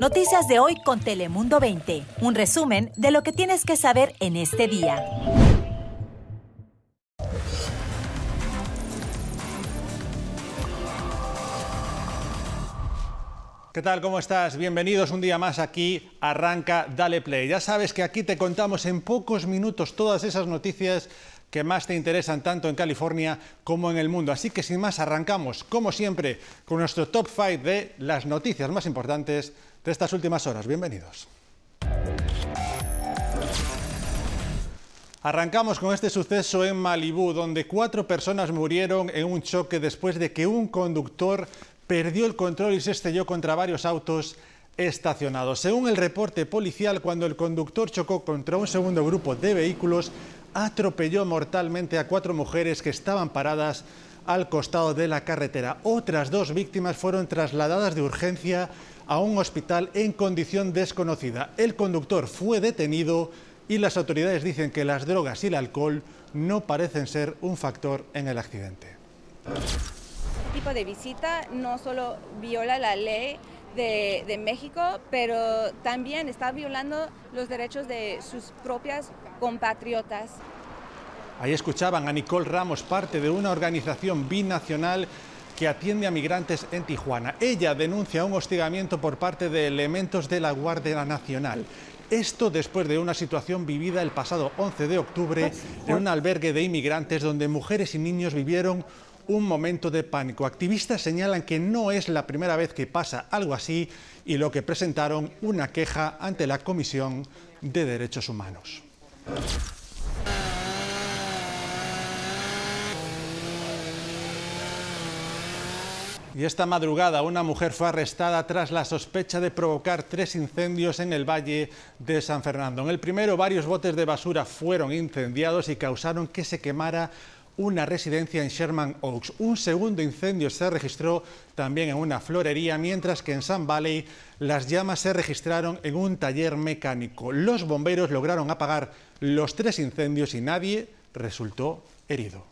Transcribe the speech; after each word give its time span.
Noticias 0.00 0.46
de 0.46 0.58
hoy 0.58 0.76
con 0.84 1.00
Telemundo 1.00 1.58
20. 1.58 2.02
Un 2.20 2.34
resumen 2.34 2.92
de 2.96 3.10
lo 3.10 3.22
que 3.22 3.32
tienes 3.32 3.64
que 3.64 3.76
saber 3.76 4.14
en 4.20 4.36
este 4.36 4.68
día. 4.68 5.02
¿Qué 13.72 13.82
tal? 13.82 14.00
¿Cómo 14.00 14.18
estás? 14.18 14.56
Bienvenidos 14.56 15.10
un 15.10 15.20
día 15.20 15.36
más 15.36 15.58
aquí. 15.58 16.10
Arranca, 16.20 16.86
dale 16.96 17.20
play. 17.20 17.48
Ya 17.48 17.60
sabes 17.60 17.92
que 17.92 18.02
aquí 18.02 18.22
te 18.22 18.38
contamos 18.38 18.86
en 18.86 19.02
pocos 19.02 19.46
minutos 19.46 19.96
todas 19.96 20.24
esas 20.24 20.46
noticias 20.46 21.10
que 21.50 21.64
más 21.64 21.86
te 21.86 21.94
interesan 21.94 22.42
tanto 22.42 22.68
en 22.68 22.74
California 22.74 23.38
como 23.64 23.90
en 23.90 23.98
el 23.98 24.08
mundo. 24.08 24.32
Así 24.32 24.50
que 24.50 24.62
sin 24.62 24.80
más, 24.80 24.98
arrancamos, 24.98 25.64
como 25.64 25.92
siempre, 25.92 26.38
con 26.64 26.78
nuestro 26.78 27.08
top 27.08 27.28
5 27.28 27.62
de 27.62 27.94
las 27.98 28.26
noticias 28.26 28.70
más 28.70 28.86
importantes 28.86 29.52
de 29.84 29.92
estas 29.92 30.12
últimas 30.12 30.46
horas. 30.46 30.66
Bienvenidos. 30.66 31.28
Arrancamos 35.22 35.80
con 35.80 35.92
este 35.92 36.08
suceso 36.08 36.64
en 36.64 36.76
Malibú, 36.76 37.32
donde 37.32 37.66
cuatro 37.66 38.06
personas 38.06 38.52
murieron 38.52 39.10
en 39.12 39.24
un 39.24 39.42
choque 39.42 39.80
después 39.80 40.20
de 40.20 40.32
que 40.32 40.46
un 40.46 40.68
conductor 40.68 41.48
perdió 41.86 42.26
el 42.26 42.36
control 42.36 42.74
y 42.74 42.80
se 42.80 42.92
estrelló 42.92 43.26
contra 43.26 43.56
varios 43.56 43.84
autos 43.84 44.36
estacionados. 44.76 45.58
Según 45.58 45.88
el 45.88 45.96
reporte 45.96 46.46
policial, 46.46 47.00
cuando 47.00 47.26
el 47.26 47.34
conductor 47.34 47.90
chocó 47.90 48.24
contra 48.24 48.56
un 48.56 48.66
segundo 48.66 49.04
grupo 49.04 49.34
de 49.34 49.54
vehículos, 49.54 50.12
atropelló 50.64 51.26
mortalmente 51.26 51.98
a 51.98 52.08
cuatro 52.08 52.32
mujeres 52.32 52.80
que 52.80 52.88
estaban 52.88 53.28
paradas 53.28 53.84
al 54.24 54.48
costado 54.48 54.94
de 54.94 55.06
la 55.06 55.22
carretera. 55.22 55.76
Otras 55.82 56.30
dos 56.30 56.54
víctimas 56.54 56.96
fueron 56.96 57.26
trasladadas 57.26 57.94
de 57.94 58.00
urgencia 58.00 58.70
a 59.06 59.18
un 59.20 59.36
hospital 59.36 59.90
en 59.92 60.12
condición 60.12 60.72
desconocida. 60.72 61.50
El 61.58 61.76
conductor 61.76 62.26
fue 62.26 62.60
detenido 62.60 63.30
y 63.68 63.76
las 63.76 63.98
autoridades 63.98 64.42
dicen 64.42 64.70
que 64.70 64.86
las 64.86 65.04
drogas 65.04 65.44
y 65.44 65.48
el 65.48 65.54
alcohol 65.56 66.02
no 66.32 66.62
parecen 66.62 67.06
ser 67.06 67.36
un 67.42 67.58
factor 67.58 68.06
en 68.14 68.28
el 68.28 68.38
accidente 68.38 68.96
tipo 70.56 70.72
de 70.72 70.84
visita 70.86 71.42
no 71.52 71.76
solo 71.76 72.16
viola 72.40 72.78
la 72.78 72.96
ley 72.96 73.36
de, 73.76 74.40
México, 74.42 74.80
pero 75.10 75.72
también 75.82 76.28
está 76.28 76.50
violando 76.52 77.08
los 77.32 77.48
derechos 77.48 77.86
de 77.86 78.18
sus 78.22 78.52
propias 78.64 79.10
compatriotas. 79.38 80.30
Ahí 81.40 81.52
escuchaban 81.52 82.08
a 82.08 82.12
Nicole 82.12 82.46
Ramos, 82.46 82.82
parte 82.82 83.20
de 83.20 83.28
una 83.28 83.50
organización 83.50 84.28
binacional 84.28 85.06
que 85.56 85.68
atiende 85.68 86.06
a 86.06 86.10
migrantes 86.10 86.66
en 86.72 86.84
Tijuana. 86.84 87.34
Ella 87.40 87.74
denuncia 87.74 88.24
un 88.24 88.34
hostigamiento 88.34 89.00
por 89.00 89.18
parte 89.18 89.48
de 89.48 89.66
elementos 89.66 90.28
de 90.28 90.40
la 90.40 90.50
Guardia 90.52 91.04
Nacional. 91.04 91.64
Esto 92.10 92.50
después 92.50 92.86
de 92.86 92.98
una 92.98 93.14
situación 93.14 93.66
vivida 93.66 94.00
el 94.00 94.10
pasado 94.10 94.52
11 94.58 94.86
de 94.86 94.98
octubre 94.98 95.52
en 95.86 95.94
un 95.94 96.08
albergue 96.08 96.52
de 96.52 96.62
inmigrantes 96.62 97.22
donde 97.22 97.48
mujeres 97.48 97.94
y 97.94 97.98
niños 97.98 98.32
vivieron 98.32 98.84
un 99.28 99.44
momento 99.44 99.90
de 99.90 100.02
pánico. 100.02 100.46
Activistas 100.46 101.02
señalan 101.02 101.42
que 101.42 101.58
no 101.58 101.90
es 101.90 102.08
la 102.08 102.26
primera 102.26 102.56
vez 102.56 102.72
que 102.72 102.86
pasa 102.86 103.26
algo 103.30 103.54
así 103.54 103.88
y 104.24 104.36
lo 104.36 104.50
que 104.50 104.62
presentaron 104.62 105.30
una 105.42 105.68
queja 105.68 106.16
ante 106.20 106.46
la 106.46 106.58
Comisión 106.58 107.26
de 107.60 107.84
Derechos 107.84 108.28
Humanos. 108.28 108.82
Y 116.36 116.44
esta 116.44 116.66
madrugada 116.66 117.22
una 117.22 117.42
mujer 117.42 117.72
fue 117.72 117.88
arrestada 117.88 118.46
tras 118.46 118.70
la 118.70 118.84
sospecha 118.84 119.40
de 119.40 119.50
provocar 119.50 120.02
tres 120.02 120.36
incendios 120.36 121.00
en 121.00 121.14
el 121.14 121.24
valle 121.24 121.70
de 121.98 122.20
San 122.20 122.42
Fernando. 122.42 122.82
En 122.82 122.90
el 122.90 123.00
primero 123.00 123.38
varios 123.38 123.64
botes 123.64 123.96
de 123.96 124.04
basura 124.04 124.44
fueron 124.44 124.92
incendiados 124.92 125.70
y 125.70 125.76
causaron 125.76 126.28
que 126.28 126.44
se 126.44 126.60
quemara 126.60 127.10
una 127.56 127.86
residencia 127.86 128.42
en 128.42 128.48
Sherman 128.48 128.96
Oaks. 129.00 129.32
Un 129.38 129.56
segundo 129.56 130.02
incendio 130.02 130.50
se 130.50 130.68
registró 130.70 131.22
también 131.54 131.88
en 131.88 131.96
una 131.96 132.20
florería, 132.20 132.78
mientras 132.78 133.22
que 133.22 133.32
en 133.32 133.42
Sun 133.42 133.66
Valley 133.66 134.06
las 134.38 134.66
llamas 134.66 135.00
se 135.00 135.12
registraron 135.12 135.80
en 135.82 135.96
un 135.96 136.16
taller 136.16 136.56
mecánico. 136.56 137.32
Los 137.32 137.64
bomberos 137.64 138.10
lograron 138.10 138.50
apagar 138.50 138.92
los 139.20 139.54
tres 139.54 139.78
incendios 139.78 140.34
y 140.34 140.40
nadie 140.40 140.88
resultó 141.14 141.82
herido. 142.08 142.44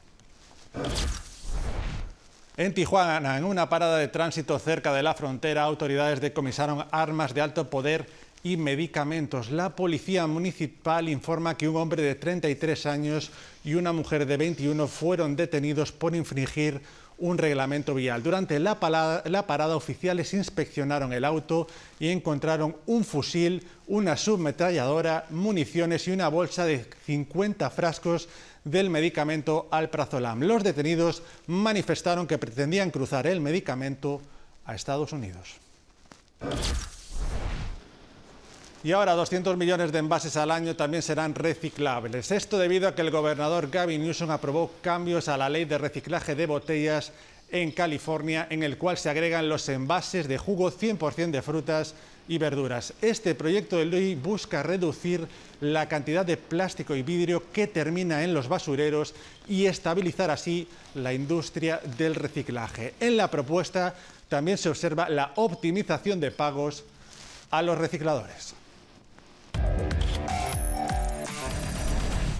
En 2.57 2.73
Tijuana, 2.73 3.37
en 3.37 3.45
una 3.45 3.69
parada 3.69 3.99
de 3.99 4.07
tránsito 4.07 4.59
cerca 4.61 4.93
de 4.93 5.03
la 5.03 5.15
frontera, 5.15 5.65
autoridades 5.65 6.21
decomisaron 6.21 6.87
armas 6.93 7.35
de 7.35 7.41
alto 7.41 7.69
poder 7.69 8.07
y 8.45 8.59
medicamentos. 8.59 9.51
La 9.51 9.75
policía 9.75 10.29
municipal 10.29 11.09
informa 11.09 11.57
que 11.57 11.69
un 11.69 11.77
hombre 11.77 12.03
de 12.03 12.15
33 12.15 12.87
años 12.87 13.31
y 13.65 13.75
una 13.75 13.93
mujer 13.93 14.27
de 14.27 14.37
21 14.37 14.87
fueron 14.87 15.35
detenidos 15.35 15.91
por 15.91 16.15
infringir 16.15 16.83
un 17.17 17.39
reglamento 17.39 17.95
vial. 17.95 18.23
Durante 18.23 18.59
la 18.59 18.79
parada, 18.79 19.77
oficiales 19.77 20.35
inspeccionaron 20.35 21.13
el 21.13 21.25
auto 21.25 21.67
y 21.99 22.09
encontraron 22.09 22.77
un 22.87 23.05
fusil, 23.05 23.67
una 23.87 24.17
submetralladora, 24.17 25.27
municiones 25.31 26.07
y 26.07 26.11
una 26.11 26.29
bolsa 26.29 26.67
de 26.67 26.85
50 27.07 27.71
frascos 27.71 28.29
del 28.65 28.91
medicamento 28.91 29.69
Alprazolam. 29.71 30.43
Los 30.43 30.63
detenidos 30.63 31.23
manifestaron 31.47 32.27
que 32.27 32.39
pretendían 32.39 32.91
cruzar 32.91 33.27
el 33.27 33.41
medicamento 33.41 34.21
a 34.67 34.75
Estados 34.75 35.13
Unidos. 35.13 35.57
Y 38.85 38.93
ahora 38.93 39.15
200 39.15 39.57
millones 39.57 39.93
de 39.93 39.99
envases 39.99 40.37
al 40.37 40.51
año 40.51 40.77
también 40.77 41.03
serán 41.03 41.35
reciclables. 41.35 42.31
Esto 42.31 42.59
debido 42.59 42.87
a 42.87 42.95
que 42.95 43.01
el 43.01 43.11
gobernador 43.11 43.71
Gavin 43.71 44.03
Newsom 44.03 44.31
aprobó 44.31 44.73
cambios 44.83 45.29
a 45.29 45.39
la 45.39 45.49
ley 45.49 45.65
de 45.65 45.79
reciclaje 45.79 46.35
de 46.35 46.45
botellas 46.45 47.11
en 47.51 47.71
California, 47.71 48.47
en 48.51 48.63
el 48.63 48.77
cual 48.77 48.99
se 48.99 49.09
agregan 49.09 49.49
los 49.49 49.71
envases 49.71 50.29
de 50.29 50.37
jugo 50.37 50.71
100% 50.71 51.31
de 51.31 51.41
frutas 51.41 51.95
y 52.29 52.37
verduras. 52.37 52.93
Este 53.01 53.35
proyecto 53.35 53.79
de 53.79 53.87
ley 53.87 54.17
busca 54.17 54.63
reducir 54.63 55.27
la 55.63 55.89
cantidad 55.89 56.27
de 56.27 56.37
plástico 56.37 56.95
y 56.95 57.01
vidrio 57.01 57.51
que 57.55 57.67
termina 57.67 58.23
en 58.23 58.35
los 58.35 58.49
basureros 58.49 59.15
y 59.49 59.65
estabilizar 59.65 60.31
así 60.31 60.69
la 60.95 61.15
industria 61.15 61.81
del 61.97 62.15
reciclaje. 62.15 62.93
En 63.01 63.17
la 63.17 63.31
propuesta 63.31 63.95
también 64.29 64.59
se 64.59 64.69
observa 64.69 65.09
la 65.09 65.33
optimización 65.37 66.21
de 66.21 66.33
pagos 66.33 66.85
a 67.51 67.63
los 67.63 67.79
recicladores. 67.79 68.55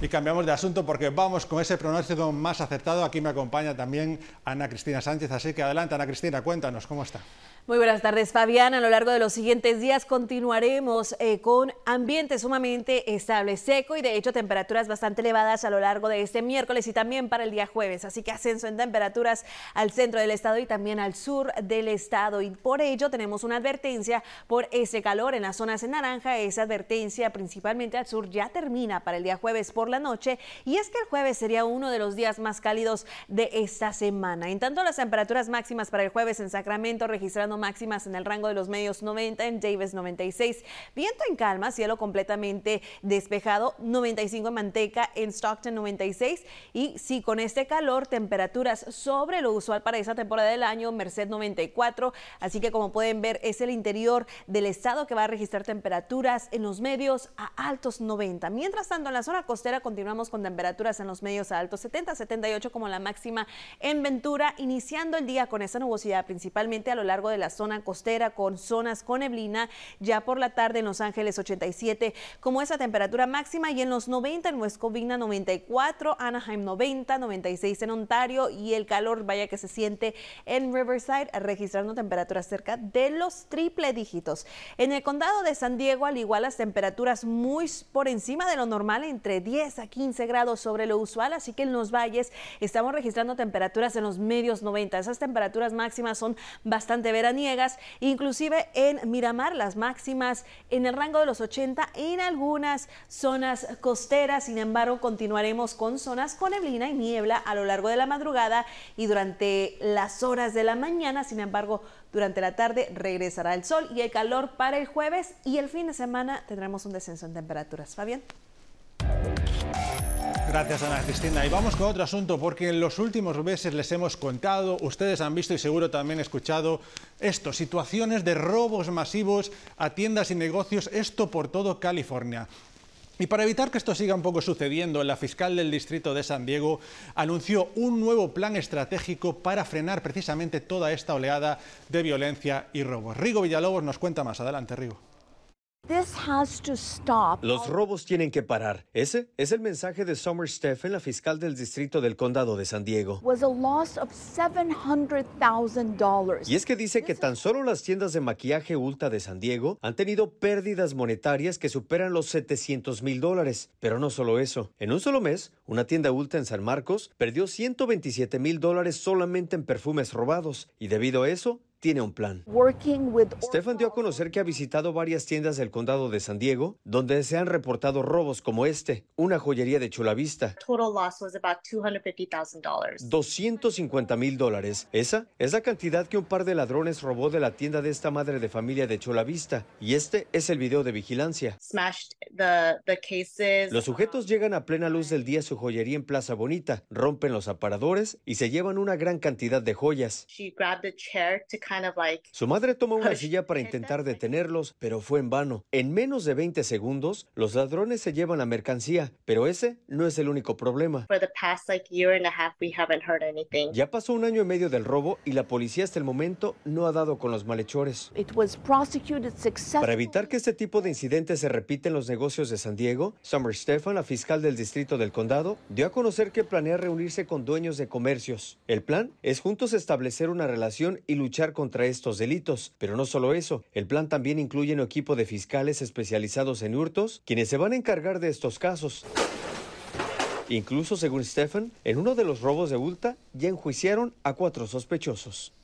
Y 0.05 0.09
cambiamos 0.11 0.45
de 0.45 0.53
asunto 0.53 0.85
porque 0.85 1.09
vamos 1.09 1.47
con 1.47 1.63
ese 1.63 1.79
pronóstico 1.79 2.31
más 2.31 2.61
acertado. 2.61 3.07
Aquí 3.07 3.23
me 3.23 3.31
acompaña 3.31 3.75
también 3.75 4.21
Ana 4.45 4.69
Cristina 4.69 5.01
Sánchez, 5.01 5.33
así 5.33 5.55
que 5.55 5.63
adelante 5.63 5.95
Ana 5.95 6.05
Cristina, 6.05 6.43
cuéntanos 6.43 6.87
cómo 6.87 7.05
está. 7.05 7.21
Muy 7.67 7.79
buenas 7.79 8.03
tardes, 8.03 8.31
Fabián. 8.31 8.75
A 8.75 8.81
lo 8.81 8.91
largo 8.91 9.11
de 9.11 9.19
los 9.19 9.33
siguientes 9.33 9.81
días 9.81 10.05
continuaremos 10.05 11.17
eh, 11.19 11.41
con 11.41 11.73
ambiente 11.87 12.39
sumamente 12.39 13.15
estable, 13.15 13.57
seco 13.57 13.97
y 13.97 14.03
de 14.03 14.17
hecho 14.17 14.35
temperaturas 14.35 14.87
bastante 14.87 15.23
elevadas 15.23 15.65
a 15.65 15.71
lo 15.71 15.81
largo 15.81 16.11
de 16.11 16.21
este 16.21 16.43
miércoles 16.43 16.87
y 16.89 16.93
también 16.93 17.31
para 17.31 17.45
el 17.45 17.51
día 17.51 17.65
jueves. 17.67 18.05
Así 18.05 18.23
que 18.23 18.33
ascenso 18.33 18.67
en 18.67 18.77
temperaturas 18.77 19.47
al 19.73 19.93
centro 19.93 20.21
del 20.21 20.31
estado 20.31 20.59
y 20.59 20.67
también 20.67 21.01
al 21.01 21.15
sur 21.15 21.55
del 21.55 21.89
estado. 21.89 22.43
Y 22.43 22.51
por 22.51 22.83
ello 22.83 23.09
tenemos 23.09 23.45
una 23.45 23.57
advertencia 23.57 24.23
por 24.47 24.69
ese 24.71 25.01
calor 25.01 25.35
en 25.35 25.41
las 25.41 25.57
zonas 25.57 25.83
en 25.85 25.93
naranja. 25.93 26.37
Esa 26.37 26.65
advertencia 26.65 27.33
principalmente 27.33 27.97
al 27.97 28.07
sur 28.07 28.29
ya 28.29 28.51
termina 28.51 29.01
para 29.05 29.17
el 29.17 29.23
día 29.23 29.39
jueves 29.39 29.73
por 29.73 29.89
la 29.89 30.01
noche. 30.01 30.39
Y 30.67 30.77
es 30.77 30.91
que 30.91 30.99
el 30.99 31.07
jueves 31.07 31.39
sería 31.39 31.65
uno 31.65 31.91
de 31.91 31.99
los 31.99 32.15
días 32.15 32.39
más 32.39 32.61
cálidos 32.61 33.07
de 33.29 33.49
esta 33.55 33.95
semana. 33.95 34.51
En 34.51 34.59
tanto, 34.59 34.85
las 34.85 34.97
temperaturas 34.97 35.49
máximas 35.49 35.89
para 35.89 36.03
el 36.03 36.11
jueves 36.11 36.41
en 36.41 36.51
Sacramento 36.51 37.07
registrando 37.07 37.54
máximas 37.59 38.07
en 38.07 38.15
el 38.15 38.25
rango 38.25 38.49
de 38.49 38.55
los 38.55 38.69
medios 38.69 39.03
90, 39.03 39.45
en 39.45 39.61
Davis 39.61 39.95
96. 39.95 40.65
Viento 40.95 41.25
en 41.29 41.37
calma, 41.37 41.71
cielo 41.71 41.97
completamente 41.97 42.83
despejado, 43.03 43.75
95 43.79 44.49
en 44.49 44.55
Manteca, 44.55 45.11
en 45.15 45.33
Stockton 45.33 45.75
96. 45.75 46.45
Y 46.73 46.99
sí, 46.99 47.23
con 47.23 47.41
este 47.41 47.67
calor, 47.67 48.07
temperaturas 48.07 48.85
sobre 48.89 49.41
lo 49.41 49.53
usual 49.53 49.83
para 49.83 49.99
esa 49.99 50.15
temporada 50.15 50.51
del 50.51 50.63
año, 50.63 50.93
Merced 50.93 51.29
94. 51.29 52.13
Así 52.41 52.61
que 52.61 52.71
como 52.71 52.93
pueden 52.93 53.21
ver, 53.21 53.41
es 53.43 53.61
el 53.61 53.71
interior 53.71 54.27
del 54.47 54.67
estado 54.67 55.07
que 55.07 55.15
va 55.15 55.25
a 55.25 55.29
registrar 55.29 55.65
temperaturas 55.65 56.49
en 56.53 56.63
los 56.63 56.81
medios 56.81 57.31
a 57.37 57.47
altos 57.57 58.01
90. 58.01 58.51
Mientras 58.51 58.89
tanto, 58.89 59.09
en 59.09 59.15
la 59.15 59.23
zona 59.23 59.45
costera 59.45 59.81
continuamos 59.81 60.31
con 60.31 60.43
temperaturas 60.43 61.01
en 61.01 61.07
los 61.07 61.23
medios 61.23 61.53
a 61.53 61.59
altos 61.59 61.81
70, 61.81 62.15
78 62.15 62.73
como 62.73 62.89
la 62.89 62.99
máxima 62.99 63.47
en 63.81 64.03
Ventura, 64.03 64.55
iniciando 64.59 65.17
el 65.17 65.27
día 65.27 65.47
con 65.47 65.63
esa 65.63 65.79
nubosidad 65.79 66.27
principalmente 66.27 66.91
a 66.91 66.95
lo 66.95 67.05
largo 67.05 67.29
de 67.29 67.39
la 67.39 67.44
zona 67.51 67.83
costera 67.83 68.31
con 68.31 68.59
zonas 68.59 69.03
con 69.03 69.21
neblina. 69.21 69.69
Ya 70.01 70.23
por 70.23 70.39
la 70.39 70.51
tarde 70.51 70.81
en 70.81 70.85
Los 70.85 71.01
Ángeles 71.01 71.39
87 71.39 72.15
como 72.41 72.63
esa 72.63 72.79
temperatura 72.79 73.27
máxima 73.27 73.71
y 73.71 73.83
en 73.83 73.91
los 73.91 74.09
90 74.09 74.49
en 74.49 74.61
West 74.61 74.79
Covina 74.79 75.19
94, 75.19 76.17
Anaheim 76.19 76.65
90, 76.65 77.19
96 77.19 77.83
en 77.83 77.91
Ontario 77.91 78.51
y 78.51 78.75
el 78.75 78.87
calor 78.87 79.25
vaya 79.25 79.49
que 79.49 79.59
se 79.59 79.69
siente 79.69 80.15
en 80.47 80.73
Riverside 80.73 81.31
registrando 81.41 81.95
temperaturas 81.95 82.47
cerca 82.47 82.77
de 82.77 83.11
los 83.11 83.47
triple 83.47 83.93
dígitos. 83.93 84.47
En 84.79 84.93
el 84.93 85.03
condado 85.03 85.43
de 85.43 85.55
San 85.55 85.77
Diego 85.79 86.07
al 86.07 86.17
igual 86.17 86.43
las 86.43 86.57
temperaturas 86.57 87.25
muy 87.25 87.65
por 87.93 88.09
encima 88.09 88.49
de 88.49 88.57
lo 88.57 88.67
normal 88.67 89.05
entre 89.05 89.41
10 89.41 89.79
a 89.79 89.87
15 89.87 90.27
grados 90.27 90.61
sobre 90.61 90.87
lo 90.87 90.99
usual, 90.99 91.33
así 91.33 91.53
que 91.53 91.63
en 91.63 91.73
los 91.73 91.91
valles 91.91 92.33
estamos 92.61 92.93
registrando 92.93 93.37
temperaturas 93.37 93.97
en 93.97 94.05
los 94.05 94.19
medios 94.19 94.63
90. 94.63 94.99
Esas 94.99 95.19
temperaturas 95.19 95.73
máximas 95.73 96.19
son 96.19 96.37
bastante 96.63 97.13
veraniegas, 97.13 97.34
inclusive 98.01 98.69
en 98.75 99.11
Miramar 99.11 99.55
las 99.55 99.77
máximas 99.77 100.45
en 100.71 100.87
el 100.87 100.95
rango 100.95 101.19
de 101.19 101.27
los 101.27 101.41
80 101.41 101.89
en 101.95 102.21
algunas 102.21 102.89
zonas 103.09 103.67
costeras. 103.81 104.45
Sin 104.45 104.59
embargo, 104.59 105.01
continuaremos 105.01 105.75
con 105.75 105.99
zonas 105.99 106.35
con 106.35 106.51
neblina 106.51 106.89
y 106.89 106.95
niebla 106.95 107.37
a 107.37 107.55
lo 107.55 107.65
largo 107.65 107.89
de 107.89 107.97
la 107.97 108.07
madrugada 108.07 108.67
y 108.97 109.07
durante 109.07 109.77
las 109.81 110.23
horas 110.23 110.55
de 110.55 110.65
la 110.65 110.75
mañana. 110.75 111.25
Sin 111.25 111.41
embargo, 111.41 111.83
durante 112.13 112.41
la 112.41 112.57
tarde 112.57 112.91
regresará 112.95 113.55
el 113.55 113.65
sol 113.65 113.89
y 113.95 114.01
el 114.01 114.11
calor 114.11 114.51
para 114.57 114.79
el 114.79 114.87
jueves 114.87 115.35
y 115.45 115.59
el 115.59 115.69
fin 115.69 115.87
de 115.89 115.95
semana 115.95 116.45
tendremos 116.47 116.87
un 116.87 116.93
descenso 116.93 117.27
en 117.27 117.35
temperaturas. 117.35 117.95
Fabián. 117.95 118.23
Gracias 120.55 120.85
Ana 120.85 121.03
Cristina. 121.03 121.45
Y 121.45 121.49
vamos 121.49 121.75
con 121.75 121.89
otro 121.89 122.05
asunto 122.05 122.39
porque 122.39 122.69
en 122.69 122.79
los 122.79 123.01
últimos 123.01 123.43
meses 123.43 123.75
les 123.75 123.91
hemos 123.91 124.17
contado, 124.17 124.77
ustedes 124.83 125.21
han 125.21 125.35
visto 125.35 125.53
y 125.53 125.59
seguro 125.59 125.91
también 125.91 126.21
escuchado 126.21 126.81
esto, 127.19 127.53
situaciones 127.53 128.25
de 128.25 128.35
robos 128.35 128.89
masivos 128.89 129.51
a 129.77 129.91
tiendas 129.97 130.31
y 130.31 130.37
negocios, 130.37 130.89
esto 130.93 131.29
por 131.29 131.49
todo 131.49 131.81
California. 131.81 132.47
Y 133.19 133.27
para 133.27 133.43
evitar 133.43 133.73
que 133.73 133.79
esto 133.79 133.97
siga 133.97 134.15
un 134.15 134.23
poco 134.23 134.41
sucediendo, 134.41 135.03
la 135.03 135.17
fiscal 135.17 135.57
del 135.57 135.73
distrito 135.73 136.15
de 136.15 136.23
San 136.23 136.47
Diego 136.47 136.79
anunció 137.17 137.71
un 137.75 137.99
nuevo 137.99 138.33
plan 138.33 138.55
estratégico 138.55 139.41
para 139.41 139.65
frenar 139.65 140.05
precisamente 140.05 140.61
toda 140.61 140.93
esta 140.93 141.15
oleada 141.15 141.59
de 141.89 142.03
violencia 142.05 142.69
y 142.73 142.85
robos. 142.85 143.17
Rigo 143.17 143.43
Villalobos 143.43 143.83
nos 143.83 143.99
cuenta 143.99 144.23
más. 144.23 144.39
Adelante, 144.39 144.77
Rigo. 144.77 145.14
Los 147.43 147.69
robos 147.69 148.07
tienen 148.07 148.31
que 148.31 148.43
parar. 148.43 148.87
Ese 148.95 149.29
es 149.37 149.53
el 149.53 149.61
mensaje 149.61 150.07
de 150.07 150.17
Summer 150.17 150.49
Stephen, 150.49 150.93
la 150.93 151.01
fiscal 151.01 151.39
del 151.39 151.55
distrito 151.55 152.01
del 152.01 152.17
condado 152.17 152.57
de 152.57 152.65
San 152.65 152.85
Diego. 152.85 153.21
Y 156.47 156.55
es 156.55 156.65
que 156.65 156.77
dice 156.77 157.03
que 157.03 157.15
tan 157.15 157.37
solo 157.37 157.63
las 157.63 157.83
tiendas 157.83 158.15
de 158.15 158.21
maquillaje 158.21 158.77
Ulta 158.77 159.11
de 159.11 159.21
San 159.21 159.41
Diego 159.41 159.79
han 159.83 159.95
tenido 159.95 160.31
pérdidas 160.31 160.95
monetarias 160.95 161.59
que 161.59 161.69
superan 161.69 162.15
los 162.15 162.27
700 162.27 163.03
mil 163.03 163.21
dólares. 163.21 163.69
Pero 163.81 163.99
no 163.99 164.09
solo 164.09 164.39
eso. 164.39 164.71
En 164.79 164.91
un 164.91 165.01
solo 165.01 165.21
mes, 165.21 165.53
una 165.67 165.87
tienda 165.87 166.13
Ulta 166.13 166.39
en 166.39 166.47
San 166.47 166.63
Marcos 166.63 167.11
perdió 167.19 167.47
127 167.47 168.39
mil 168.39 168.59
dólares 168.59 168.97
solamente 168.97 169.55
en 169.57 169.65
perfumes 169.65 170.15
robados. 170.15 170.71
Y 170.79 170.89
debido 170.89 171.25
a 171.25 171.29
eso, 171.29 171.61
tiene 171.85 172.01
un 172.01 172.15
plan. 172.15 172.43
Stefan 173.43 173.77
dio 173.77 173.89
a 173.89 173.93
conocer 173.93 174.31
que 174.31 174.41
ha 174.41 174.43
visitado 174.43 174.95
varias 174.95 175.27
tiendas 175.27 175.59
del 175.59 175.71
condado 175.71 176.09
de 176.09 176.19
San 176.19 176.39
Diego 176.39 176.79
donde 176.83 177.23
se 177.25 177.37
han 177.37 177.47
reportado 177.47 178.01
robos 178.01 178.41
como 178.41 178.65
este, 178.65 179.05
una 179.17 179.39
joyería 179.39 179.79
de 179.79 179.91
Chula 179.91 180.15
Vista. 180.15 180.57
250 183.11 184.17
mil 184.17 184.39
dólares. 184.39 184.89
Esa 184.93 185.27
es 185.39 185.53
la 185.53 185.61
cantidad 185.61 186.07
que 186.07 186.17
un 186.17 186.25
par 186.25 186.47
de 186.47 186.55
ladrones 186.55 187.03
robó 187.03 187.29
de 187.29 187.41
la 187.41 187.55
tienda 187.55 187.83
de 187.83 187.91
esta 187.91 188.11
madre 188.11 188.39
de 188.39 188.49
familia 188.49 188.87
de 188.87 188.99
Chula 188.99 189.23
Vista. 189.23 189.67
Y 189.79 189.95
este 189.95 190.27
es 190.33 190.49
el 190.49 190.57
video 190.57 190.85
de 190.85 190.93
vigilancia. 190.93 191.59
Los 193.71 193.85
sujetos 193.85 194.25
llegan 194.25 194.55
a 194.55 194.65
plena 194.65 194.89
luz 194.89 195.11
del 195.11 195.27
día 195.27 195.41
a 195.41 195.43
su 195.43 195.59
joyería 195.59 195.97
en 195.97 196.05
Plaza 196.05 196.33
Bonita, 196.33 196.85
rompen 196.89 197.35
los 197.35 197.47
aparadores 197.47 198.17
y 198.25 198.37
se 198.37 198.49
llevan 198.49 198.79
una 198.79 198.97
gran 198.97 199.19
cantidad 199.19 199.61
de 199.61 199.75
joyas. 199.75 200.25
Su 202.33 202.47
madre 202.47 202.75
tomó 202.75 202.97
una 202.97 203.15
silla 203.15 203.47
para 203.47 203.61
intentar 203.61 204.05
detenerlos, 204.05 204.75
pero 204.79 205.01
fue 205.01 205.21
en 205.21 205.31
vano. 205.31 205.65
En 205.73 205.93
menos 205.93 206.25
de 206.25 206.35
20 206.35 206.65
segundos, 206.65 207.27
los 207.35 207.55
ladrones 207.55 208.01
se 208.01 208.13
llevan 208.13 208.39
la 208.39 208.47
mercancía, 208.47 209.13
pero 209.25 209.47
ese 209.47 209.79
no 209.87 210.07
es 210.07 210.19
el 210.19 210.29
único 210.29 210.57
problema. 210.57 211.07
Ya 213.73 213.91
pasó 213.91 214.13
un 214.13 214.25
año 214.25 214.43
y 214.43 214.45
medio 214.45 214.69
del 214.71 214.85
robo 214.85 215.19
y 215.25 215.33
la 215.33 215.49
policía 215.49 215.85
hasta 215.85 215.99
el 215.99 216.05
momento 216.05 216.57
no 216.65 216.87
ha 216.87 216.93
dado 216.93 217.19
con 217.19 217.31
los 217.31 217.45
malhechores. 217.45 218.13
Para 219.81 219.93
evitar 219.93 220.29
que 220.29 220.37
este 220.37 220.53
tipo 220.53 220.81
de 220.83 220.89
incidentes 220.89 221.41
se 221.41 221.49
repita 221.49 221.89
en 221.89 221.95
los 221.95 222.09
negocios 222.09 222.51
de 222.51 222.59
San 222.59 222.77
Diego, 222.77 223.15
Summer 223.23 223.55
Stefan, 223.55 223.95
la 223.95 224.03
fiscal 224.03 224.43
del 224.43 224.57
distrito 224.57 224.99
del 224.99 225.13
condado, 225.13 225.59
dio 225.69 225.87
a 225.87 225.93
conocer 225.93 226.33
que 226.33 226.45
planea 226.45 226.77
reunirse 226.77 227.27
con 227.27 227.45
dueños 227.45 227.77
de 227.77 227.89
comercios. 227.89 228.59
El 228.67 228.83
plan 228.83 229.13
es 229.23 229.41
juntos 229.41 229.73
establecer 229.73 230.31
una 230.31 230.47
relación 230.47 231.01
y 231.07 231.15
luchar 231.15 231.53
contra 231.65 231.87
estos 231.87 232.19
delitos. 232.19 232.73
Pero 232.77 232.95
no 232.95 233.07
solo 233.07 233.33
eso, 233.33 233.65
el 233.73 233.87
plan 233.87 234.11
también 234.11 234.39
incluye 234.39 234.75
un 234.75 234.81
equipo 234.81 235.17
de 235.17 235.25
fiscales 235.25 235.81
especializados 235.81 236.61
en 236.61 236.75
hurtos, 236.75 237.23
quienes 237.25 237.49
se 237.49 237.57
van 237.57 237.73
a 237.73 237.77
encargar 237.77 238.21
de 238.21 238.29
estos 238.29 238.59
casos. 238.59 239.07
Incluso, 240.51 240.99
según 240.99 241.25
Stephen, 241.25 241.73
en 241.85 241.97
uno 241.97 242.15
de 242.15 242.25
los 242.25 242.43
robos 242.43 242.69
de 242.69 242.77
Ulta 242.77 243.17
ya 243.33 243.49
enjuiciaron 243.49 244.13
a 244.25 244.35
cuatro 244.35 244.67
sospechosos. 244.67 245.55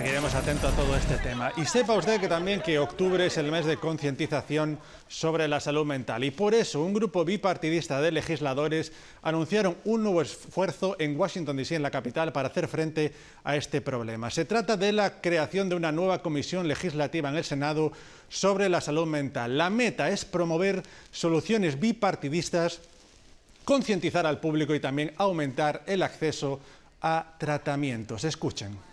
Seguiremos 0.00 0.34
atentos 0.34 0.72
a 0.72 0.76
todo 0.76 0.96
este 0.96 1.16
tema. 1.16 1.52
Y 1.58 1.66
sepa 1.66 1.92
usted 1.92 2.18
que 2.18 2.26
también 2.26 2.62
que 2.62 2.78
octubre 2.78 3.26
es 3.26 3.36
el 3.36 3.52
mes 3.52 3.66
de 3.66 3.76
concientización 3.76 4.78
sobre 5.08 5.46
la 5.46 5.60
salud 5.60 5.84
mental. 5.84 6.24
Y 6.24 6.30
por 6.30 6.54
eso 6.54 6.80
un 6.82 6.94
grupo 6.94 7.22
bipartidista 7.22 8.00
de 8.00 8.10
legisladores 8.10 8.92
anunciaron 9.20 9.76
un 9.84 10.02
nuevo 10.02 10.22
esfuerzo 10.22 10.96
en 10.98 11.20
Washington, 11.20 11.58
D.C., 11.58 11.74
en 11.74 11.82
la 11.82 11.90
capital, 11.90 12.32
para 12.32 12.48
hacer 12.48 12.66
frente 12.66 13.12
a 13.44 13.56
este 13.56 13.82
problema. 13.82 14.30
Se 14.30 14.46
trata 14.46 14.78
de 14.78 14.92
la 14.92 15.20
creación 15.20 15.68
de 15.68 15.74
una 15.74 15.92
nueva 15.92 16.22
comisión 16.22 16.66
legislativa 16.66 17.28
en 17.28 17.36
el 17.36 17.44
Senado 17.44 17.92
sobre 18.30 18.70
la 18.70 18.80
salud 18.80 19.06
mental. 19.06 19.58
La 19.58 19.68
meta 19.68 20.08
es 20.08 20.24
promover 20.24 20.82
soluciones 21.10 21.78
bipartidistas, 21.78 22.80
concientizar 23.66 24.26
al 24.26 24.40
público 24.40 24.74
y 24.74 24.80
también 24.80 25.12
aumentar 25.18 25.82
el 25.84 26.02
acceso 26.02 26.58
a 27.02 27.34
tratamientos. 27.38 28.24
Escuchen. 28.24 28.89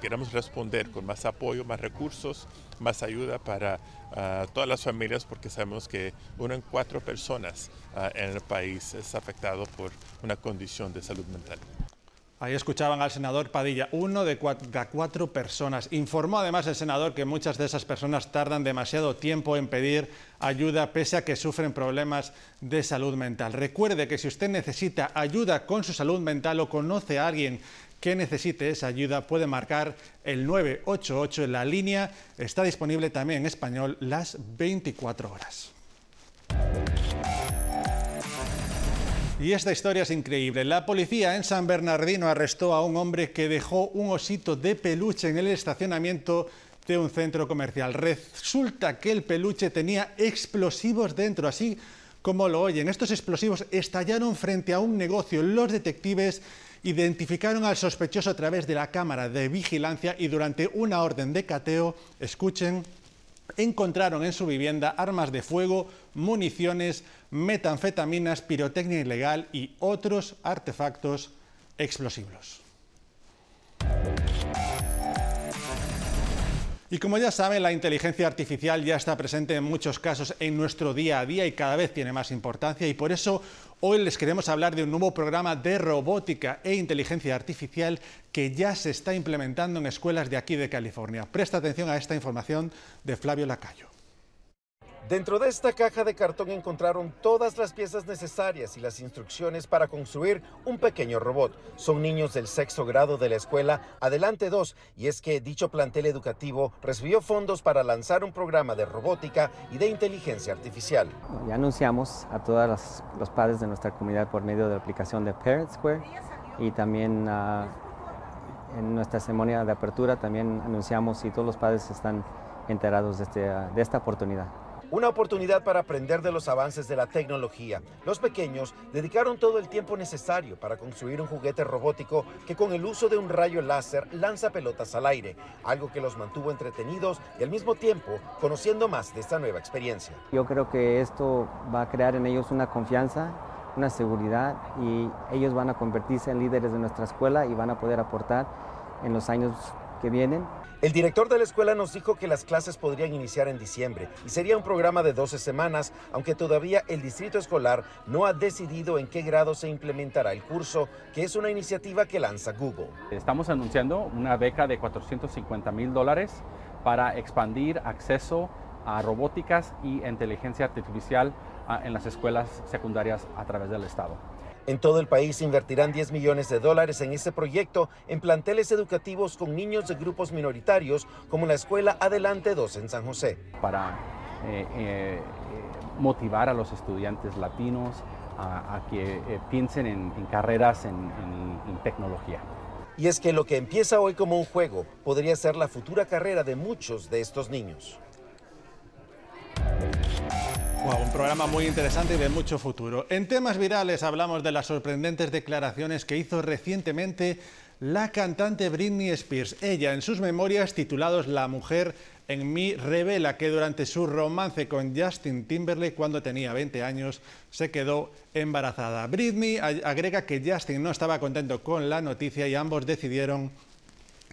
Queremos 0.00 0.32
responder 0.32 0.90
con 0.90 1.04
más 1.04 1.24
apoyo, 1.24 1.64
más 1.64 1.80
recursos, 1.80 2.46
más 2.78 3.02
ayuda 3.02 3.38
para 3.38 3.80
ah, 4.12 4.46
todas 4.52 4.68
las 4.68 4.82
familias 4.82 5.24
porque 5.24 5.50
sabemos 5.50 5.88
que 5.88 6.14
una 6.38 6.54
en 6.54 6.62
cuatro 6.62 7.00
personas 7.00 7.70
ah, 7.96 8.10
en 8.14 8.30
el 8.30 8.40
país 8.40 8.94
es 8.94 9.14
afectado 9.14 9.64
por 9.76 9.90
una 10.22 10.36
condición 10.36 10.92
de 10.92 11.02
salud 11.02 11.26
mental. 11.26 11.58
Ahí 12.40 12.54
escuchaban 12.54 13.02
al 13.02 13.10
senador 13.10 13.50
Padilla, 13.50 13.88
uno 13.90 14.24
de 14.24 14.38
cuatro, 14.38 15.32
personas. 15.32 15.88
Informó 15.90 16.38
además 16.38 16.68
el 16.68 16.76
senador 16.76 17.12
que 17.12 17.24
muchas 17.24 17.58
de 17.58 17.64
esas 17.64 17.84
personas 17.84 18.30
tardan 18.30 18.62
demasiado 18.62 19.16
tiempo 19.16 19.56
en 19.56 19.66
pedir 19.66 20.08
ayuda 20.38 20.92
pese 20.92 21.16
a 21.16 21.24
que 21.24 21.34
sufren 21.34 21.72
problemas 21.72 22.32
de 22.60 22.84
salud 22.84 23.16
mental. 23.16 23.54
Recuerde 23.54 24.06
que 24.06 24.18
si 24.18 24.28
usted 24.28 24.48
necesita 24.48 25.10
ayuda 25.14 25.66
con 25.66 25.82
su 25.82 25.92
salud 25.92 26.20
mental 26.20 26.60
o 26.60 26.68
conoce 26.68 27.18
a 27.18 27.26
alguien 27.26 27.60
que 28.00 28.14
necesite 28.14 28.70
esa 28.70 28.86
ayuda 28.86 29.26
puede 29.26 29.46
marcar 29.46 29.96
el 30.24 30.46
988 30.46 31.44
en 31.44 31.52
la 31.52 31.64
línea. 31.64 32.10
Está 32.36 32.62
disponible 32.62 33.10
también 33.10 33.40
en 33.40 33.46
español 33.46 33.96
las 34.00 34.36
24 34.56 35.32
horas. 35.32 35.72
Y 39.40 39.52
esta 39.52 39.70
historia 39.70 40.02
es 40.02 40.10
increíble. 40.10 40.64
La 40.64 40.84
policía 40.84 41.36
en 41.36 41.44
San 41.44 41.68
Bernardino 41.68 42.26
arrestó 42.26 42.74
a 42.74 42.84
un 42.84 42.96
hombre 42.96 43.30
que 43.30 43.48
dejó 43.48 43.86
un 43.88 44.10
osito 44.10 44.56
de 44.56 44.74
peluche 44.74 45.28
en 45.28 45.38
el 45.38 45.46
estacionamiento 45.46 46.48
de 46.88 46.98
un 46.98 47.08
centro 47.08 47.46
comercial. 47.46 47.94
Resulta 47.94 48.98
que 48.98 49.12
el 49.12 49.22
peluche 49.22 49.70
tenía 49.70 50.14
explosivos 50.16 51.14
dentro, 51.14 51.46
así 51.46 51.78
como 52.20 52.48
lo 52.48 52.62
oyen. 52.62 52.88
Estos 52.88 53.12
explosivos 53.12 53.64
estallaron 53.70 54.34
frente 54.34 54.72
a 54.72 54.80
un 54.80 54.98
negocio. 54.98 55.40
Los 55.42 55.70
detectives 55.70 56.42
identificaron 56.82 57.64
al 57.64 57.76
sospechoso 57.76 58.30
a 58.30 58.34
través 58.34 58.66
de 58.66 58.74
la 58.74 58.90
cámara 58.90 59.28
de 59.28 59.48
vigilancia 59.48 60.14
y 60.18 60.28
durante 60.28 60.70
una 60.74 61.02
orden 61.02 61.32
de 61.32 61.44
cateo, 61.44 61.96
escuchen, 62.20 62.84
encontraron 63.56 64.24
en 64.24 64.32
su 64.32 64.46
vivienda 64.46 64.90
armas 64.90 65.32
de 65.32 65.42
fuego, 65.42 65.88
municiones, 66.14 67.04
metanfetaminas, 67.30 68.42
pirotecnia 68.42 69.00
ilegal 69.00 69.48
y 69.52 69.72
otros 69.80 70.36
artefactos 70.42 71.30
explosivos. 71.78 72.60
Y 76.90 76.98
como 76.98 77.18
ya 77.18 77.30
saben, 77.30 77.62
la 77.62 77.72
inteligencia 77.72 78.26
artificial 78.26 78.82
ya 78.82 78.96
está 78.96 79.14
presente 79.14 79.54
en 79.54 79.64
muchos 79.64 79.98
casos 79.98 80.34
en 80.40 80.56
nuestro 80.56 80.94
día 80.94 81.20
a 81.20 81.26
día 81.26 81.46
y 81.46 81.52
cada 81.52 81.76
vez 81.76 81.92
tiene 81.92 82.14
más 82.14 82.30
importancia 82.30 82.88
y 82.88 82.94
por 82.94 83.12
eso 83.12 83.42
Hoy 83.80 84.02
les 84.02 84.18
queremos 84.18 84.48
hablar 84.48 84.74
de 84.74 84.82
un 84.82 84.90
nuevo 84.90 85.14
programa 85.14 85.54
de 85.54 85.78
robótica 85.78 86.58
e 86.64 86.74
inteligencia 86.74 87.36
artificial 87.36 88.00
que 88.32 88.50
ya 88.52 88.74
se 88.74 88.90
está 88.90 89.14
implementando 89.14 89.78
en 89.78 89.86
escuelas 89.86 90.28
de 90.28 90.36
aquí 90.36 90.56
de 90.56 90.68
California. 90.68 91.28
Presta 91.30 91.58
atención 91.58 91.88
a 91.88 91.96
esta 91.96 92.16
información 92.16 92.72
de 93.04 93.16
Flavio 93.16 93.46
Lacayo. 93.46 93.86
Dentro 95.08 95.38
de 95.38 95.48
esta 95.48 95.72
caja 95.72 96.04
de 96.04 96.14
cartón 96.14 96.50
encontraron 96.50 97.14
todas 97.22 97.56
las 97.56 97.72
piezas 97.72 98.06
necesarias 98.06 98.76
y 98.76 98.80
las 98.80 99.00
instrucciones 99.00 99.66
para 99.66 99.88
construir 99.88 100.42
un 100.66 100.76
pequeño 100.76 101.18
robot. 101.18 101.56
Son 101.76 102.02
niños 102.02 102.34
del 102.34 102.46
sexto 102.46 102.84
grado 102.84 103.16
de 103.16 103.30
la 103.30 103.36
escuela 103.36 103.80
Adelante 104.00 104.50
2 104.50 104.76
y 104.98 105.06
es 105.06 105.22
que 105.22 105.40
dicho 105.40 105.70
plantel 105.70 106.04
educativo 106.04 106.74
recibió 106.82 107.22
fondos 107.22 107.62
para 107.62 107.84
lanzar 107.84 108.22
un 108.22 108.32
programa 108.32 108.74
de 108.74 108.84
robótica 108.84 109.50
y 109.72 109.78
de 109.78 109.88
inteligencia 109.88 110.52
artificial. 110.52 111.08
Ya 111.48 111.54
anunciamos 111.54 112.26
a 112.30 112.44
todos 112.44 113.02
los 113.18 113.30
padres 113.30 113.60
de 113.60 113.66
nuestra 113.66 113.92
comunidad 113.92 114.30
por 114.30 114.42
medio 114.42 114.64
de 114.64 114.74
la 114.74 114.80
aplicación 114.82 115.24
de 115.24 115.32
Parent 115.32 115.70
Square 115.70 116.02
y 116.58 116.70
también 116.72 117.26
uh, 117.26 117.64
en 118.76 118.94
nuestra 118.94 119.20
ceremonia 119.20 119.64
de 119.64 119.72
apertura 119.72 120.16
también 120.16 120.60
anunciamos 120.66 121.24
y 121.24 121.30
todos 121.30 121.46
los 121.46 121.56
padres 121.56 121.90
están 121.90 122.26
enterados 122.68 123.16
de, 123.16 123.24
este, 123.24 123.40
de 123.40 123.80
esta 123.80 123.96
oportunidad. 123.96 124.67
Una 124.90 125.08
oportunidad 125.08 125.64
para 125.64 125.80
aprender 125.80 126.22
de 126.22 126.32
los 126.32 126.48
avances 126.48 126.88
de 126.88 126.96
la 126.96 127.06
tecnología. 127.06 127.82
Los 128.06 128.18
pequeños 128.18 128.74
dedicaron 128.90 129.36
todo 129.36 129.58
el 129.58 129.68
tiempo 129.68 129.98
necesario 129.98 130.58
para 130.58 130.78
construir 130.78 131.20
un 131.20 131.26
juguete 131.26 131.62
robótico 131.62 132.24
que 132.46 132.56
con 132.56 132.72
el 132.72 132.86
uso 132.86 133.10
de 133.10 133.18
un 133.18 133.28
rayo 133.28 133.60
láser 133.60 134.08
lanza 134.14 134.48
pelotas 134.48 134.94
al 134.94 135.04
aire, 135.04 135.36
algo 135.62 135.92
que 135.92 136.00
los 136.00 136.16
mantuvo 136.16 136.50
entretenidos 136.50 137.20
y 137.38 137.42
al 137.42 137.50
mismo 137.50 137.74
tiempo 137.74 138.12
conociendo 138.40 138.88
más 138.88 139.14
de 139.14 139.20
esta 139.20 139.38
nueva 139.38 139.58
experiencia. 139.58 140.16
Yo 140.32 140.46
creo 140.46 140.70
que 140.70 141.02
esto 141.02 141.46
va 141.74 141.82
a 141.82 141.90
crear 141.90 142.14
en 142.14 142.24
ellos 142.24 142.50
una 142.50 142.70
confianza, 142.70 143.34
una 143.76 143.90
seguridad 143.90 144.56
y 144.80 145.10
ellos 145.36 145.52
van 145.52 145.68
a 145.68 145.74
convertirse 145.74 146.30
en 146.30 146.38
líderes 146.38 146.72
de 146.72 146.78
nuestra 146.78 147.04
escuela 147.04 147.44
y 147.44 147.52
van 147.52 147.68
a 147.68 147.78
poder 147.78 148.00
aportar 148.00 148.46
en 149.04 149.12
los 149.12 149.28
años 149.28 149.54
que 149.98 150.10
vienen 150.10 150.44
el 150.80 150.92
director 150.92 151.28
de 151.28 151.38
la 151.38 151.42
escuela 151.42 151.74
nos 151.74 151.92
dijo 151.92 152.14
que 152.14 152.28
las 152.28 152.44
clases 152.44 152.76
podrían 152.76 153.12
iniciar 153.12 153.48
en 153.48 153.58
diciembre 153.58 154.08
y 154.24 154.28
sería 154.28 154.56
un 154.56 154.62
programa 154.62 155.02
de 155.02 155.12
12 155.12 155.36
semanas, 155.40 155.92
aunque 156.12 156.36
todavía 156.36 156.84
el 156.86 157.02
distrito 157.02 157.36
escolar 157.36 157.82
no 158.06 158.26
ha 158.26 158.32
decidido 158.32 158.96
en 158.96 159.08
qué 159.08 159.22
grado 159.22 159.56
se 159.56 159.68
implementará 159.68 160.32
el 160.32 160.40
curso, 160.44 160.88
que 161.12 161.24
es 161.24 161.34
una 161.34 161.50
iniciativa 161.50 162.06
que 162.06 162.20
lanza 162.20 162.52
Google. 162.52 162.90
Estamos 163.10 163.48
anunciando 163.48 163.98
una 164.14 164.36
beca 164.36 164.68
de 164.68 164.78
450 164.78 165.72
mil 165.72 165.92
dólares 165.92 166.44
para 166.84 167.18
expandir 167.18 167.80
acceso 167.84 168.48
a 168.86 169.02
robóticas 169.02 169.74
y 169.82 170.06
inteligencia 170.06 170.66
artificial 170.66 171.34
ah, 171.66 171.80
en 171.82 171.92
las 171.92 172.06
escuelas 172.06 172.62
secundarias 172.66 173.26
a 173.36 173.44
través 173.46 173.68
del 173.68 173.82
Estado. 173.82 174.16
En 174.68 174.78
todo 174.78 175.00
el 175.00 175.06
país 175.06 175.40
invertirán 175.40 175.92
10 175.92 176.12
millones 176.12 176.50
de 176.50 176.60
dólares 176.60 177.00
en 177.00 177.14
este 177.14 177.32
proyecto 177.32 177.88
en 178.06 178.20
planteles 178.20 178.70
educativos 178.70 179.38
con 179.38 179.56
niños 179.56 179.88
de 179.88 179.94
grupos 179.94 180.30
minoritarios 180.30 181.06
como 181.30 181.46
la 181.46 181.54
Escuela 181.54 181.96
Adelante 182.00 182.54
2 182.54 182.76
en 182.76 182.90
San 182.90 183.06
José. 183.06 183.38
Para 183.62 183.98
eh, 184.44 184.66
eh, 184.76 185.20
motivar 185.98 186.50
a 186.50 186.52
los 186.52 186.70
estudiantes 186.70 187.34
latinos 187.38 187.96
a, 188.36 188.82
que 188.90 189.16
eh, 189.16 189.40
piensen 189.50 189.86
en, 189.86 190.10
carreras 190.30 190.84
en, 190.84 190.94
en 190.94 191.82
tecnología. 191.82 192.40
Y 192.98 193.06
es 193.06 193.20
que 193.20 193.32
lo 193.32 193.46
que 193.46 193.56
empieza 193.56 194.00
hoy 194.00 194.12
como 194.12 194.38
un 194.38 194.44
juego 194.44 194.84
podría 195.02 195.34
ser 195.36 195.56
la 195.56 195.68
futura 195.68 196.04
carrera 196.04 196.44
de 196.44 196.56
muchos 196.56 197.08
de 197.08 197.22
estos 197.22 197.48
niños 197.48 197.98
un 200.84 201.10
programa 201.12 201.46
muy 201.46 201.66
interesante 201.66 202.14
y 202.14 202.18
de 202.18 202.28
mucho 202.28 202.58
futuro. 202.58 203.06
En 203.10 203.26
temas 203.26 203.58
virales 203.58 204.02
hablamos 204.02 204.42
de 204.42 204.52
las 204.52 204.66
sorprendentes 204.66 205.32
declaraciones 205.32 206.04
que 206.04 206.16
hizo 206.16 206.40
recientemente 206.40 207.38
la 207.80 208.10
cantante 208.12 208.68
Britney 208.68 209.10
Spears. 209.10 209.56
Ella, 209.60 209.92
en 209.92 210.02
sus 210.02 210.20
memorias 210.20 210.74
titulados 210.74 211.26
La 211.26 211.48
mujer 211.48 211.94
en 212.28 212.52
mí, 212.52 212.74
revela 212.74 213.36
que 213.36 213.48
durante 213.48 213.86
su 213.86 214.06
romance 214.06 214.68
con 214.68 214.96
Justin 214.96 215.46
Timberlake, 215.46 215.94
cuando 215.94 216.22
tenía 216.22 216.52
20 216.52 216.82
años, 216.82 217.20
se 217.50 217.70
quedó 217.70 218.12
embarazada. 218.32 219.06
Britney 219.08 219.58
agrega 219.58 220.26
que 220.26 220.42
Justin 220.44 220.82
no 220.82 220.90
estaba 220.90 221.18
contento 221.18 221.62
con 221.62 221.90
la 221.90 222.00
noticia 222.00 222.46
y 222.46 222.54
ambos 222.54 222.86
decidieron 222.86 223.50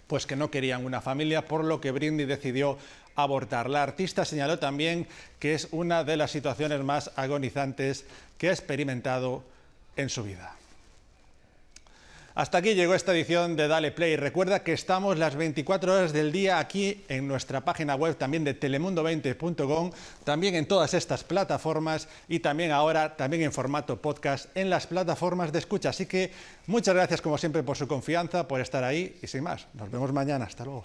pues 0.06 0.26
que 0.26 0.36
no 0.36 0.50
querían 0.50 0.84
una 0.84 1.00
familia, 1.00 1.46
por 1.46 1.64
lo 1.64 1.80
que 1.80 1.90
Britney 1.90 2.26
decidió 2.26 2.78
abortar. 3.16 3.68
La 3.68 3.82
artista 3.82 4.24
señaló 4.24 4.58
también 4.58 5.08
que 5.38 5.54
es 5.54 5.68
una 5.72 6.04
de 6.04 6.16
las 6.16 6.30
situaciones 6.30 6.82
más 6.82 7.10
agonizantes 7.16 8.04
que 8.38 8.50
ha 8.50 8.52
experimentado 8.52 9.42
en 9.96 10.08
su 10.08 10.22
vida. 10.22 10.56
Hasta 12.36 12.58
aquí 12.58 12.74
llegó 12.74 12.94
esta 12.94 13.12
edición 13.12 13.56
de 13.56 13.66
Dale 13.66 13.92
Play. 13.92 14.16
Recuerda 14.16 14.62
que 14.62 14.74
estamos 14.74 15.16
las 15.16 15.36
24 15.36 15.90
horas 15.90 16.12
del 16.12 16.32
día 16.32 16.58
aquí 16.58 17.02
en 17.08 17.26
nuestra 17.26 17.62
página 17.64 17.94
web 17.94 18.14
también 18.16 18.44
de 18.44 18.60
telemundo20.com, 18.60 19.90
también 20.22 20.54
en 20.54 20.68
todas 20.68 20.92
estas 20.92 21.24
plataformas 21.24 22.08
y 22.28 22.40
también 22.40 22.72
ahora 22.72 23.16
también 23.16 23.42
en 23.42 23.52
formato 23.52 24.02
podcast 24.02 24.54
en 24.54 24.68
las 24.68 24.86
plataformas 24.86 25.50
de 25.50 25.60
escucha. 25.60 25.88
Así 25.88 26.04
que 26.04 26.30
muchas 26.66 26.94
gracias 26.94 27.22
como 27.22 27.38
siempre 27.38 27.62
por 27.62 27.78
su 27.78 27.88
confianza, 27.88 28.46
por 28.46 28.60
estar 28.60 28.84
ahí 28.84 29.16
y 29.22 29.26
sin 29.26 29.42
más. 29.42 29.66
Nos 29.72 29.90
vemos 29.90 30.12
mañana. 30.12 30.44
Hasta 30.44 30.66
luego. 30.66 30.84